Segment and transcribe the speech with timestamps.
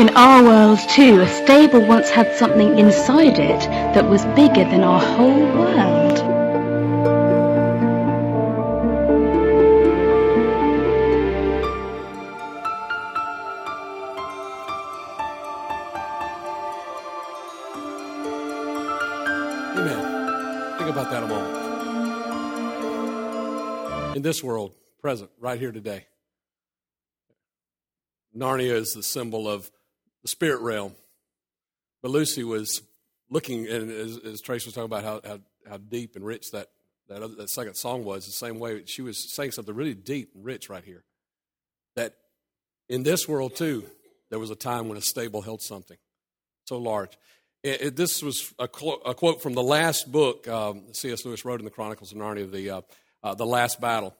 [0.00, 3.60] In our world, too, a stable once had something inside it
[3.92, 6.18] that was bigger than our whole world.
[19.76, 20.78] Amen.
[20.78, 21.56] Think about that a moment.
[24.16, 26.06] In this world, present, right here today,
[28.34, 29.70] Narnia is the symbol of
[30.22, 30.94] the spirit realm.
[32.02, 32.82] But Lucy was
[33.30, 35.38] looking, and as, as Trace was talking about how, how,
[35.68, 36.68] how deep and rich that,
[37.08, 40.32] that, other, that second song was, the same way she was saying something really deep
[40.34, 41.04] and rich right here.
[41.96, 42.14] That
[42.88, 43.84] in this world, too,
[44.30, 45.98] there was a time when a stable held something
[46.64, 47.18] so large.
[47.62, 51.24] It, it, this was a, a, quote from the last book um, C.S.
[51.24, 52.80] Lewis wrote in the Chronicles of Narnia, the, uh,
[53.22, 54.16] uh, the Last Battle.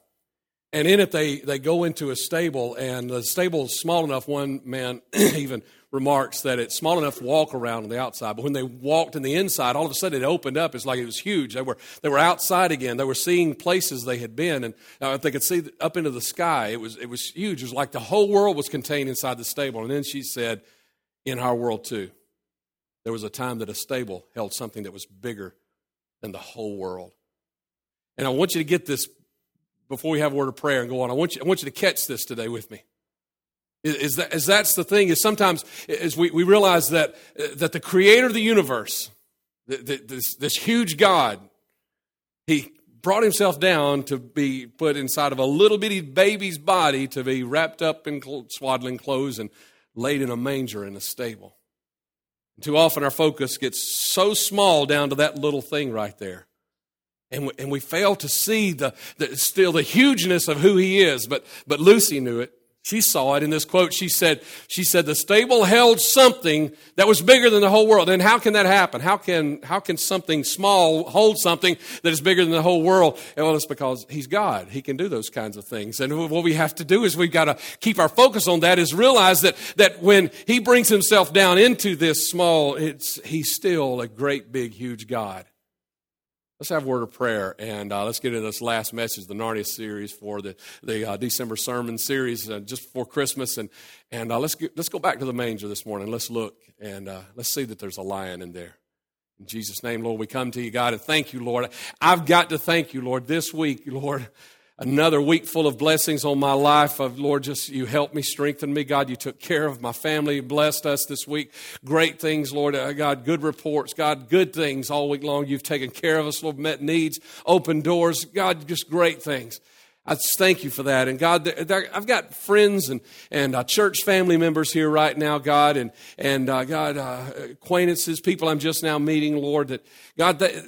[0.73, 4.27] And in it, they, they go into a stable, and the stable is small enough.
[4.27, 8.43] One man even remarks that it's small enough to walk around on the outside, but
[8.43, 10.73] when they walked in the inside, all of a sudden it opened up.
[10.73, 11.53] It's like it was huge.
[11.53, 12.95] They were, they were outside again.
[12.95, 16.21] They were seeing places they had been, and uh, they could see up into the
[16.21, 16.67] sky.
[16.69, 17.61] It was, it was huge.
[17.61, 19.81] It was like the whole world was contained inside the stable.
[19.81, 20.61] And then she said,
[21.25, 22.11] In our world, too,
[23.03, 25.55] there was a time that a stable held something that was bigger
[26.21, 27.11] than the whole world.
[28.17, 29.07] And I want you to get this
[29.89, 31.09] before we have a word of prayer and go on.
[31.09, 32.83] I want you, I want you to catch this today with me.
[33.83, 37.15] Is, that, is that's the thing, is sometimes is we, we realize that,
[37.55, 39.09] that the creator of the universe,
[39.65, 41.39] this, this huge God,
[42.45, 47.23] he brought himself down to be put inside of a little bitty baby's body to
[47.23, 49.49] be wrapped up in swaddling clothes and
[49.95, 51.57] laid in a manger in a stable.
[52.61, 53.81] Too often our focus gets
[54.13, 56.45] so small down to that little thing right there.
[57.31, 61.01] And we, and we fail to see the, the, still the hugeness of who he
[61.01, 61.25] is.
[61.25, 62.53] But, but Lucy knew it.
[62.83, 63.93] She saw it in this quote.
[63.93, 68.09] She said, she said, the stable held something that was bigger than the whole world.
[68.09, 69.01] And how can that happen?
[69.01, 73.19] How can, how can something small hold something that is bigger than the whole world?
[73.37, 74.69] And well, it's because he's God.
[74.69, 75.99] He can do those kinds of things.
[75.99, 78.79] And what we have to do is we've got to keep our focus on that
[78.79, 84.01] is realize that, that when he brings himself down into this small, it's, he's still
[84.01, 85.45] a great, big, huge God.
[86.61, 89.33] Let's have a word of prayer and uh, let's get into this last message, the
[89.33, 93.57] Narnia series for the, the uh, December sermon series uh, just before Christmas.
[93.57, 93.71] And,
[94.11, 96.11] and uh, let's, get, let's go back to the manger this morning.
[96.11, 98.75] Let's look and uh, let's see that there's a lion in there.
[99.39, 101.67] In Jesus' name, Lord, we come to you, God, and thank you, Lord.
[101.99, 104.27] I've got to thank you, Lord, this week, Lord
[104.81, 106.99] another week full of blessings on my life.
[106.99, 108.83] Of Lord, just you helped me, strengthen me.
[108.83, 111.53] God, you took care of my family, blessed us this week.
[111.85, 112.75] Great things, Lord.
[112.75, 113.93] Uh, God, good reports.
[113.93, 115.45] God, good things all week long.
[115.45, 118.25] You've taken care of us, Lord, met needs, opened doors.
[118.25, 119.61] God, just great things.
[120.03, 121.07] I thank you for that.
[121.07, 121.47] And God,
[121.93, 126.49] I've got friends and, and uh, church family members here right now, God, and, and
[126.49, 129.85] uh, God, uh, acquaintances, people I'm just now meeting, Lord, that
[130.17, 130.59] God, they,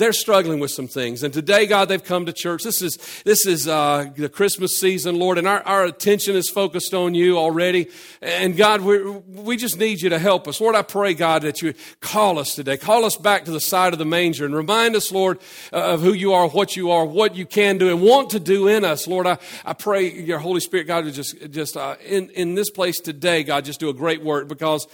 [0.00, 1.22] they're struggling with some things.
[1.22, 2.64] And today, God, they've come to church.
[2.64, 6.94] This is, this is uh, the Christmas season, Lord, and our, our attention is focused
[6.94, 7.88] on you already.
[8.22, 10.60] And God, we we just need you to help us.
[10.60, 12.76] Lord, I pray, God, that you call us today.
[12.76, 15.38] Call us back to the side of the manger and remind us, Lord,
[15.72, 18.40] uh, of who you are, what you are, what you can do and want to
[18.40, 19.06] do in us.
[19.06, 22.70] Lord, I, I pray your Holy Spirit, God, to just, just uh, in, in this
[22.70, 24.86] place today, God, just do a great work because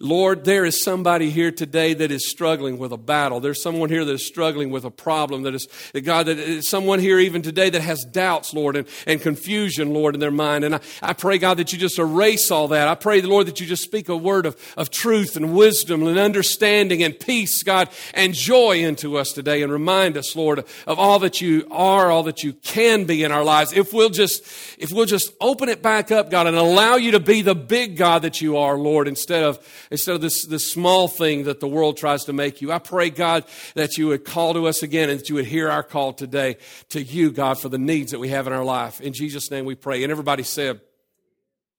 [0.00, 3.40] Lord, there is somebody here today that is struggling with a battle.
[3.40, 5.42] There's someone here that is struggling with a problem.
[5.42, 8.88] That is, that God, that is someone here even today that has doubts, Lord, and,
[9.06, 10.64] and confusion, Lord, in their mind.
[10.64, 12.88] And I, I pray, God, that you just erase all that.
[12.88, 16.18] I pray, Lord, that you just speak a word of, of truth and wisdom and
[16.18, 21.20] understanding and peace, God, and joy into us today and remind us, Lord, of all
[21.20, 23.72] that you are, all that you can be in our lives.
[23.72, 24.44] If we'll just,
[24.78, 27.96] if we'll just open it back up, God, and allow you to be the big
[27.96, 31.68] God that you are, Lord, instead of instead of this, this small thing that the
[31.68, 32.72] world tries to make you.
[32.72, 33.44] I pray, God,
[33.74, 36.56] that you would call to us again and that you would hear our call today
[36.88, 39.00] to you, God, for the needs that we have in our life.
[39.00, 40.02] In Jesus' name we pray.
[40.02, 40.80] And everybody said,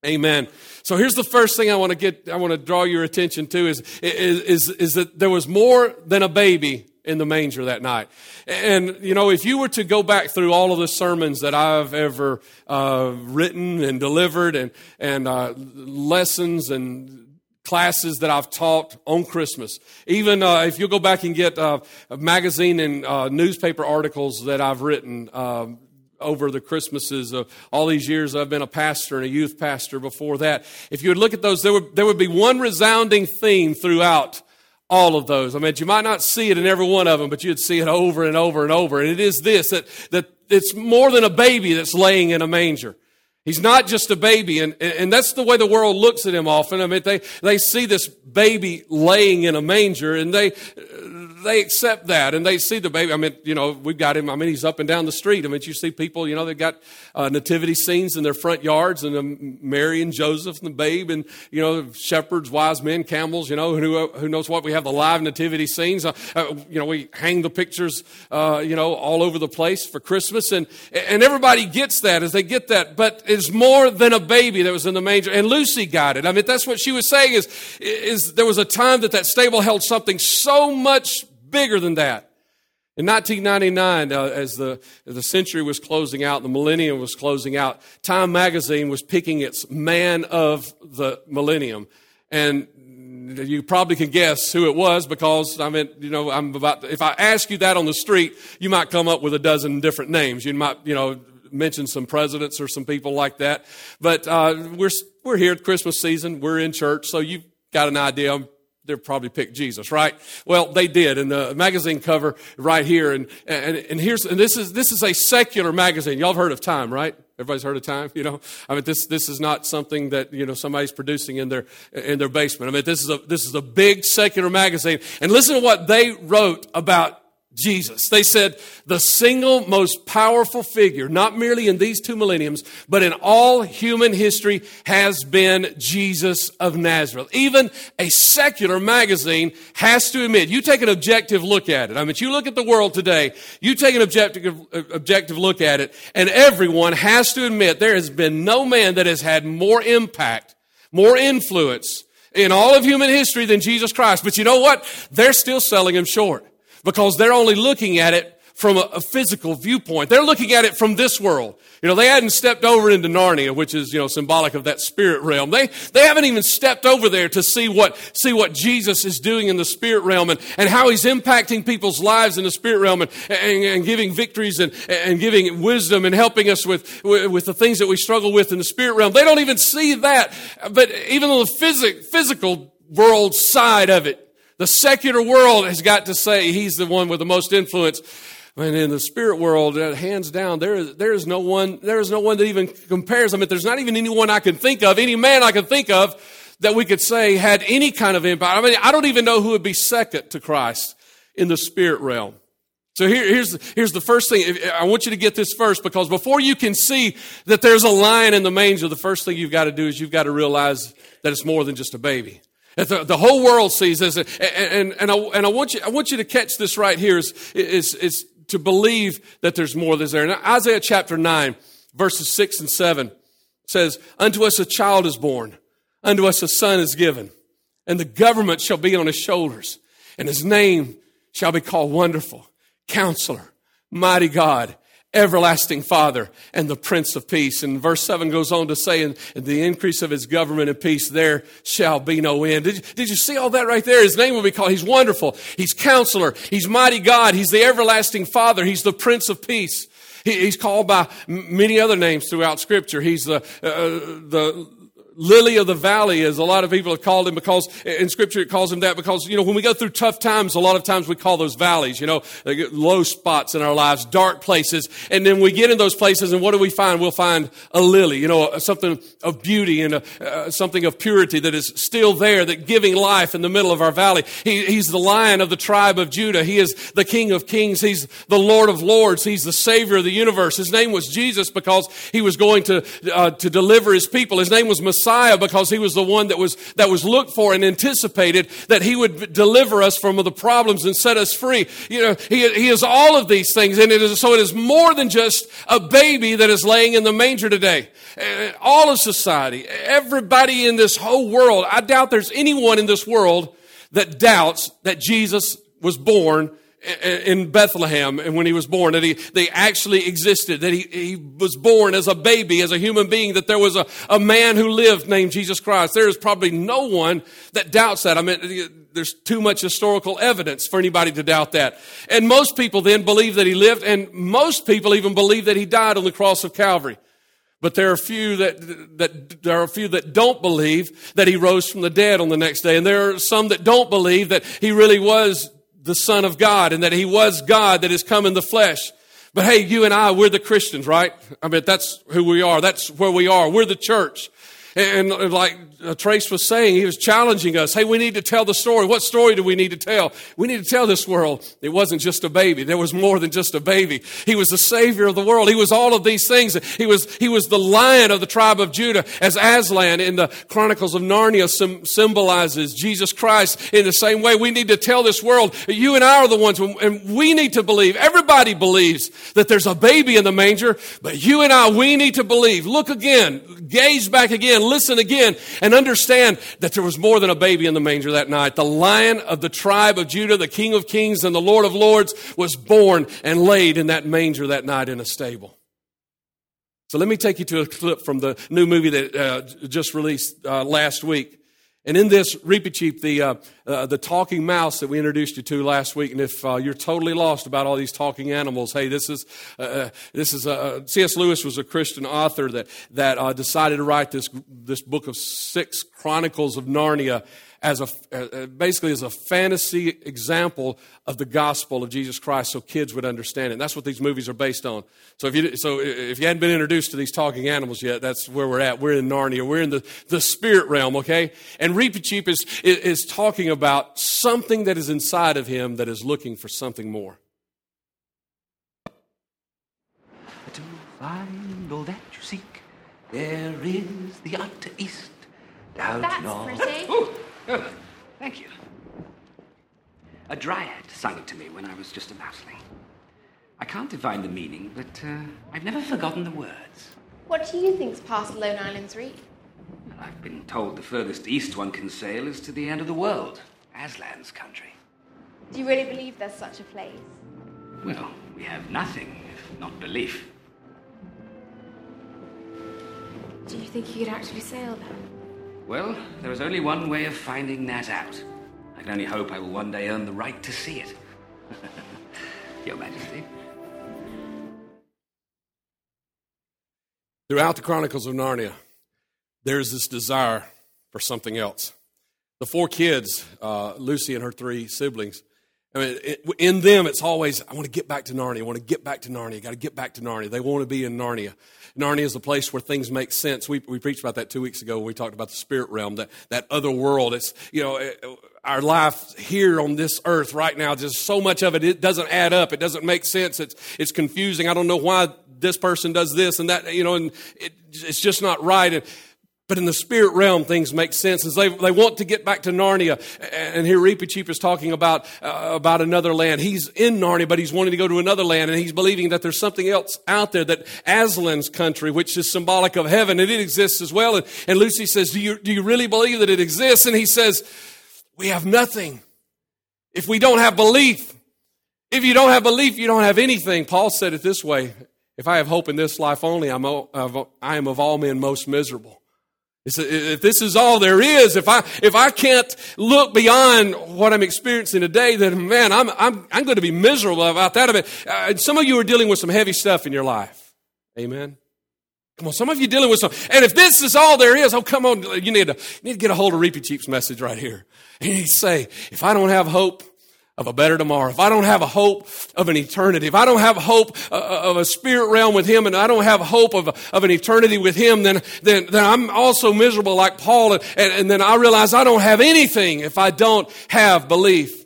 [0.05, 0.47] Amen.
[0.83, 3.47] So here's the first thing I want to get, I want to draw your attention
[3.47, 7.65] to is, is, is, is that there was more than a baby in the manger
[7.65, 8.07] that night.
[8.47, 11.53] And, you know, if you were to go back through all of the sermons that
[11.53, 17.24] I've ever uh, written and delivered and, and uh, lessons and
[17.65, 19.79] classes that I've taught on Christmas.
[20.07, 21.79] Even uh, if you'll go back and get uh,
[22.17, 25.79] magazine and uh, newspaper articles that I've written um,
[26.21, 29.99] over the Christmases of all these years I've been a pastor and a youth pastor
[29.99, 30.65] before that.
[30.91, 34.41] If you would look at those, there would, there would be one resounding theme throughout
[34.89, 35.55] all of those.
[35.55, 37.79] I mean, you might not see it in every one of them, but you'd see
[37.79, 38.99] it over and over and over.
[39.01, 42.47] And it is this, that, that it's more than a baby that's laying in a
[42.47, 42.95] manger.
[43.45, 46.47] He's not just a baby, and, and that's the way the world looks at him
[46.47, 46.81] often.
[46.81, 50.53] I mean, they, they see this baby laying in a manger, and they,
[51.45, 53.13] they accept that and they see the baby.
[53.13, 54.29] I mean, you know, we've got him.
[54.29, 55.45] I mean, he's up and down the street.
[55.45, 56.81] I mean, you see people, you know, they've got
[57.13, 61.09] uh, nativity scenes in their front yards and um, Mary and Joseph and the babe
[61.09, 64.63] and, you know, shepherds, wise men, camels, you know, who, who knows what.
[64.63, 66.03] We have the live nativity scenes.
[66.03, 69.85] Uh, uh, you know, we hang the pictures, uh, you know, all over the place
[69.85, 70.51] for Christmas.
[70.51, 72.95] And, and everybody gets that as they get that.
[72.95, 75.31] But it's more than a baby that was in the manger.
[75.31, 76.25] And Lucy got it.
[76.25, 77.47] I mean, that's what she was saying is,
[77.79, 82.31] is there was a time that that stable held something so much bigger than that.
[82.97, 87.81] In 1999, uh, as the, the century was closing out, the millennium was closing out,
[88.03, 91.87] Time magazine was picking its man of the millennium.
[92.29, 92.67] And
[93.37, 96.91] you probably can guess who it was because I mean, you know, I'm about, to,
[96.91, 99.79] if I ask you that on the street, you might come up with a dozen
[99.79, 100.43] different names.
[100.43, 101.21] You might, you know,
[101.51, 103.63] mention some presidents or some people like that.
[104.01, 104.89] But, uh, we're,
[105.23, 106.41] we're here at Christmas season.
[106.41, 107.07] We're in church.
[107.07, 108.45] So you've got an idea
[108.85, 110.15] they'll probably pick Jesus, right?
[110.45, 113.11] Well, they did in the magazine cover right here.
[113.11, 116.19] And, and, and here's, and this is, this is a secular magazine.
[116.19, 117.15] Y'all have heard of Time, right?
[117.37, 118.39] Everybody's heard of Time, you know?
[118.69, 122.19] I mean, this, this is not something that, you know, somebody's producing in their, in
[122.19, 122.71] their basement.
[122.71, 124.99] I mean, this is a, this is a big secular magazine.
[125.21, 127.21] And listen to what they wrote about
[127.55, 128.09] Jesus.
[128.09, 133.13] They said the single most powerful figure, not merely in these two millenniums, but in
[133.13, 137.29] all human history has been Jesus of Nazareth.
[137.33, 141.97] Even a secular magazine has to admit, you take an objective look at it.
[141.97, 143.31] I mean, you look at the world today,
[143.61, 148.09] you take an objective, objective look at it, and everyone has to admit there has
[148.09, 150.55] been no man that has had more impact,
[150.91, 152.03] more influence
[152.33, 154.23] in all of human history than Jesus Christ.
[154.23, 154.85] But you know what?
[155.11, 156.45] They're still selling him short
[156.85, 160.09] because they're only looking at it from a, physical viewpoint.
[160.09, 161.59] They're looking at it from this world.
[161.81, 164.79] You know, they hadn't stepped over into Narnia, which is, you know, symbolic of that
[164.79, 165.49] spirit realm.
[165.49, 169.49] They, they haven't even stepped over there to see what, see what Jesus is doing
[169.49, 173.01] in the spirit realm and, and how he's impacting people's lives in the spirit realm
[173.01, 177.53] and, and, and giving victories and, and giving wisdom and helping us with, with, the
[177.53, 179.11] things that we struggle with in the spirit realm.
[179.11, 180.33] They don't even see that.
[180.71, 184.24] But even though the physic, physical world side of it
[184.57, 188.01] the secular world has got to say he's the one with the most influence.
[188.57, 191.99] And in the spirit world, uh, hands down, there is, there is no one, there
[191.99, 193.33] is no one that even compares.
[193.33, 195.89] I mean, there's not even anyone I can think of, any man I can think
[195.89, 196.15] of
[196.61, 198.57] that we could say had any kind of impact.
[198.57, 200.95] I mean, I don't even know who would be second to Christ
[201.35, 202.35] in the spirit realm.
[202.95, 204.57] So here, here's, here's the first thing.
[204.73, 207.89] I want you to get this first because before you can see that there's a
[207.89, 210.31] lion in the manger, the first thing you've got to do is you've got to
[210.31, 212.39] realize that it's more than just a baby.
[212.75, 214.17] The, the, whole world sees this.
[214.17, 216.99] And, and, and, I, and I, want you, I want you to catch this right
[216.99, 220.27] here is, is, is to believe that there's more that's there.
[220.27, 221.55] Now, Isaiah chapter 9,
[221.93, 223.11] verses 6 and 7
[223.67, 225.57] says, Unto us a child is born,
[226.03, 227.31] unto us a son is given,
[227.87, 229.79] and the government shall be on his shoulders,
[230.17, 230.97] and his name
[231.31, 232.47] shall be called Wonderful,
[232.87, 233.53] Counselor,
[233.89, 234.75] Mighty God,
[235.15, 237.63] everlasting Father and the Prince of Peace.
[237.63, 241.09] And verse 7 goes on to say, And the increase of his government and peace,
[241.09, 242.65] there shall be no end.
[242.65, 244.03] Did you, did you see all that right there?
[244.03, 245.37] His name will be called, he's wonderful.
[245.57, 246.33] He's counselor.
[246.49, 247.33] He's mighty God.
[247.33, 248.65] He's the everlasting Father.
[248.65, 249.87] He's the Prince of Peace.
[250.25, 252.99] he's called by many other names throughout Scripture.
[252.99, 253.69] He's the, uh,
[254.27, 254.67] the
[255.15, 258.39] lily of the valley, as a lot of people have called him, because in scripture
[258.39, 260.75] it calls him that because, you know, when we go through tough times, a lot
[260.75, 264.89] of times we call those valleys, you know, low spots in our lives, dark places.
[265.09, 266.99] And then we get in those places and what do we find?
[266.99, 271.39] We'll find a lily, you know, something of beauty and a, uh, something of purity
[271.39, 274.23] that is still there, that giving life in the middle of our valley.
[274.43, 276.43] He, he's the lion of the tribe of Judah.
[276.43, 277.81] He is the king of kings.
[277.81, 279.23] He's the Lord of lords.
[279.23, 280.57] He's the savior of the universe.
[280.57, 284.39] His name was Jesus because he was going to, uh, to deliver his people.
[284.39, 287.31] His name was Messiah Messiah because he was the one that was, that was looked
[287.31, 291.67] for and anticipated that he would deliver us from the problems and set us free.
[291.89, 293.77] You know, he, he is all of these things.
[293.77, 297.03] And it is, so it is more than just a baby that is laying in
[297.03, 297.89] the manger today.
[298.19, 303.05] Uh, all of society, everybody in this whole world, I doubt there's anyone in this
[303.05, 303.55] world
[303.91, 306.49] that doubts that Jesus was born
[307.03, 311.15] in Bethlehem and when he was born, that he, they actually existed, that he, he
[311.15, 314.55] was born as a baby, as a human being, that there was a, a man
[314.55, 315.93] who lived named Jesus Christ.
[315.93, 317.23] There is probably no one
[317.53, 318.17] that doubts that.
[318.17, 321.79] I mean, there's too much historical evidence for anybody to doubt that.
[322.09, 325.65] And most people then believe that he lived, and most people even believe that he
[325.65, 326.97] died on the cross of Calvary.
[327.61, 331.35] But there are few that, that there are a few that don't believe that he
[331.35, 332.77] rose from the dead on the next day.
[332.77, 335.49] And there are some that don't believe that he really was
[335.85, 338.91] the Son of God and that He was God that has come in the flesh.
[339.33, 341.13] But hey, you and I, we're the Christians, right?
[341.43, 342.61] I mean, that's who we are.
[342.61, 343.49] That's where we are.
[343.49, 344.29] We're the church.
[344.75, 347.73] And like uh, Trace was saying, he was challenging us.
[347.73, 348.85] Hey, we need to tell the story.
[348.85, 350.11] What story do we need to tell?
[350.35, 352.63] We need to tell this world it wasn't just a baby.
[352.63, 354.03] There was more than just a baby.
[354.25, 355.47] He was the savior of the world.
[355.47, 356.55] He was all of these things.
[356.75, 360.27] He was, he was the lion of the tribe of Judah as Aslan in the
[360.49, 361.47] Chronicles of Narnia
[361.87, 364.35] symbolizes Jesus Christ in the same way.
[364.35, 367.53] We need to tell this world, you and I are the ones, and we need
[367.53, 367.95] to believe.
[367.95, 372.15] Everybody believes that there's a baby in the manger, but you and I, we need
[372.15, 372.65] to believe.
[372.65, 377.35] Look again, gaze back again, listen again, and understand that there was more than a
[377.35, 378.55] baby in the manger that night.
[378.55, 381.73] The lion of the tribe of Judah, the King of kings and the Lord of
[381.73, 385.57] lords, was born and laid in that manger that night in a stable.
[386.87, 389.93] So let me take you to a clip from the new movie that uh, just
[389.93, 391.39] released uh, last week.
[391.85, 393.35] And in this Reepicheep, the, uh,
[393.67, 396.73] uh, the talking mouse that we introduced you to last week, and if uh, you're
[396.73, 399.25] totally lost about all these talking animals, hey, this is,
[399.59, 401.15] uh, uh, this is uh, C.S.
[401.15, 405.83] Lewis was a Christian author that, that decided to write this, this book of six
[405.83, 407.23] chronicles of Narnia
[407.65, 412.61] as a, uh, basically as a fantasy example of the gospel of Jesus Christ so
[412.61, 413.53] kids would understand it.
[413.53, 414.83] And that's what these movies are based on.
[415.17, 418.29] So if you, so if you hadn't been introduced to these talking animals yet, that's
[418.29, 418.79] where we're at.
[418.79, 419.47] We're in Narnia.
[419.47, 421.31] We're in the, the spirit realm, okay?
[421.59, 426.05] And Reepicheep is, is, is talking about something that is inside of him that is
[426.05, 427.17] looking for something more.
[430.53, 430.61] To
[430.99, 432.61] find all that you seek,
[433.11, 435.09] there is the utter east.
[435.73, 437.24] Down That's pretty.
[437.47, 437.63] Oh,
[438.17, 438.47] thank you.
[440.29, 442.57] A dryad sang it to me when I was just a mousling.
[443.59, 445.19] I can't divine the meaning, but uh,
[445.53, 446.95] I've never forgotten the words.
[447.27, 449.21] What do you think's past Lone Island's Reef?
[449.87, 452.87] Well, I've been told the furthest east one can sail is to the end of
[452.87, 453.41] the world,
[453.75, 454.73] Aslan's country.
[455.51, 456.99] Do you really believe there's such a place?
[457.83, 460.25] Well, we have nothing if not belief.
[463.47, 465.14] Do you think you could actually sail there?
[465.67, 468.23] Well, there is only one way of finding that out.
[468.77, 470.95] I can only hope I will one day earn the right to see it.
[472.67, 473.23] Your Majesty.
[477.29, 478.51] Throughout the Chronicles of Narnia,
[479.43, 480.45] there's this desire
[480.91, 481.73] for something else.
[482.39, 485.23] The four kids, uh, Lucy and her three siblings,
[485.75, 488.39] I mean, it, in them, it's always, I want to get back to Narnia.
[488.39, 489.35] I want to get back to Narnia.
[489.35, 490.29] I Got to get back to Narnia.
[490.29, 491.33] They want to be in Narnia.
[491.77, 493.49] Narnia is the place where things make sense.
[493.49, 495.95] We, we preached about that two weeks ago when we talked about the spirit realm,
[495.97, 497.13] that, that other world.
[497.13, 498.01] It's, you know, it,
[498.45, 502.07] our life here on this earth right now, just so much of it, it doesn't
[502.07, 502.53] add up.
[502.53, 503.41] It doesn't make sense.
[503.41, 504.47] It's, it's confusing.
[504.47, 507.99] I don't know why this person does this and that, you know, and it, it's
[507.99, 508.75] just not right.
[508.75, 508.83] And,
[509.47, 511.23] but in the spirit realm, things make sense.
[511.23, 512.99] As they, they want to get back to Narnia,
[513.31, 516.41] and here Reepicheep is talking about, uh, about another land.
[516.41, 519.21] He's in Narnia, but he's wanting to go to another land, and he's believing that
[519.21, 523.39] there's something else out there, that Aslan's country, which is symbolic of heaven, and it
[523.39, 524.15] exists as well.
[524.15, 526.87] And, and Lucy says, do you, do you really believe that it exists?
[526.87, 527.43] And he says,
[528.17, 529.01] we have nothing.
[529.93, 531.13] If we don't have belief,
[531.91, 533.65] if you don't have belief, you don't have anything.
[533.65, 534.73] Paul said it this way
[535.17, 538.47] If I have hope in this life only, I'm, I am of all men most
[538.47, 539.01] miserable.
[539.65, 544.21] If this is all there is, if I, if I can't look beyond what I'm
[544.21, 547.87] experiencing today, then man, I'm, I'm, I'm going to be miserable about that.
[548.05, 550.53] Uh, some of you are dealing with some heavy stuff in your life.
[550.99, 551.37] Amen.
[552.17, 554.53] Come on, some of you dealing with some, and if this is all there is,
[554.53, 557.19] oh, come on, you need to, you need to get a hold of Reepicheep's message
[557.19, 557.65] right here.
[557.99, 559.83] And he say, if I don't have hope,
[560.37, 563.23] of a better tomorrow, if I don't have a hope of an eternity, if I
[563.23, 566.19] don't have hope uh, uh, of a spirit realm with Him, and I don't have
[566.19, 570.53] hope of, of an eternity with Him, then, then, then I'm also miserable like Paul,
[570.53, 574.65] and, and then I realize I don't have anything if I don't have belief.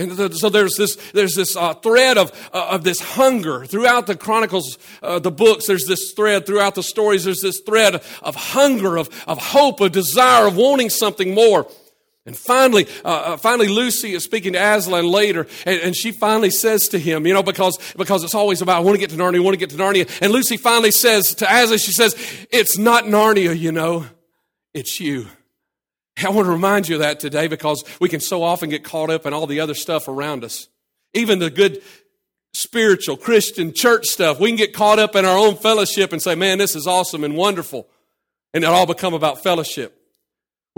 [0.00, 4.14] And so there's this, there's this uh, thread of, uh, of this hunger throughout the
[4.14, 5.66] chronicles, uh, the books.
[5.66, 7.24] There's this thread throughout the stories.
[7.24, 11.68] There's this thread of hunger, of, of hope, of desire, of wanting something more.
[12.28, 16.50] And finally, uh, uh, finally, Lucy is speaking to Aslan later, and, and, she finally
[16.50, 19.16] says to him, you know, because, because it's always about, I want to get to
[19.16, 20.06] Narnia, I want to get to Narnia.
[20.20, 22.14] And Lucy finally says to Aslan, she says,
[22.52, 24.04] it's not Narnia, you know,
[24.74, 25.26] it's you.
[26.22, 29.08] I want to remind you of that today because we can so often get caught
[29.08, 30.68] up in all the other stuff around us.
[31.14, 31.80] Even the good
[32.52, 34.38] spiritual Christian church stuff.
[34.38, 37.24] We can get caught up in our own fellowship and say, man, this is awesome
[37.24, 37.88] and wonderful.
[38.52, 39.97] And it all become about fellowship.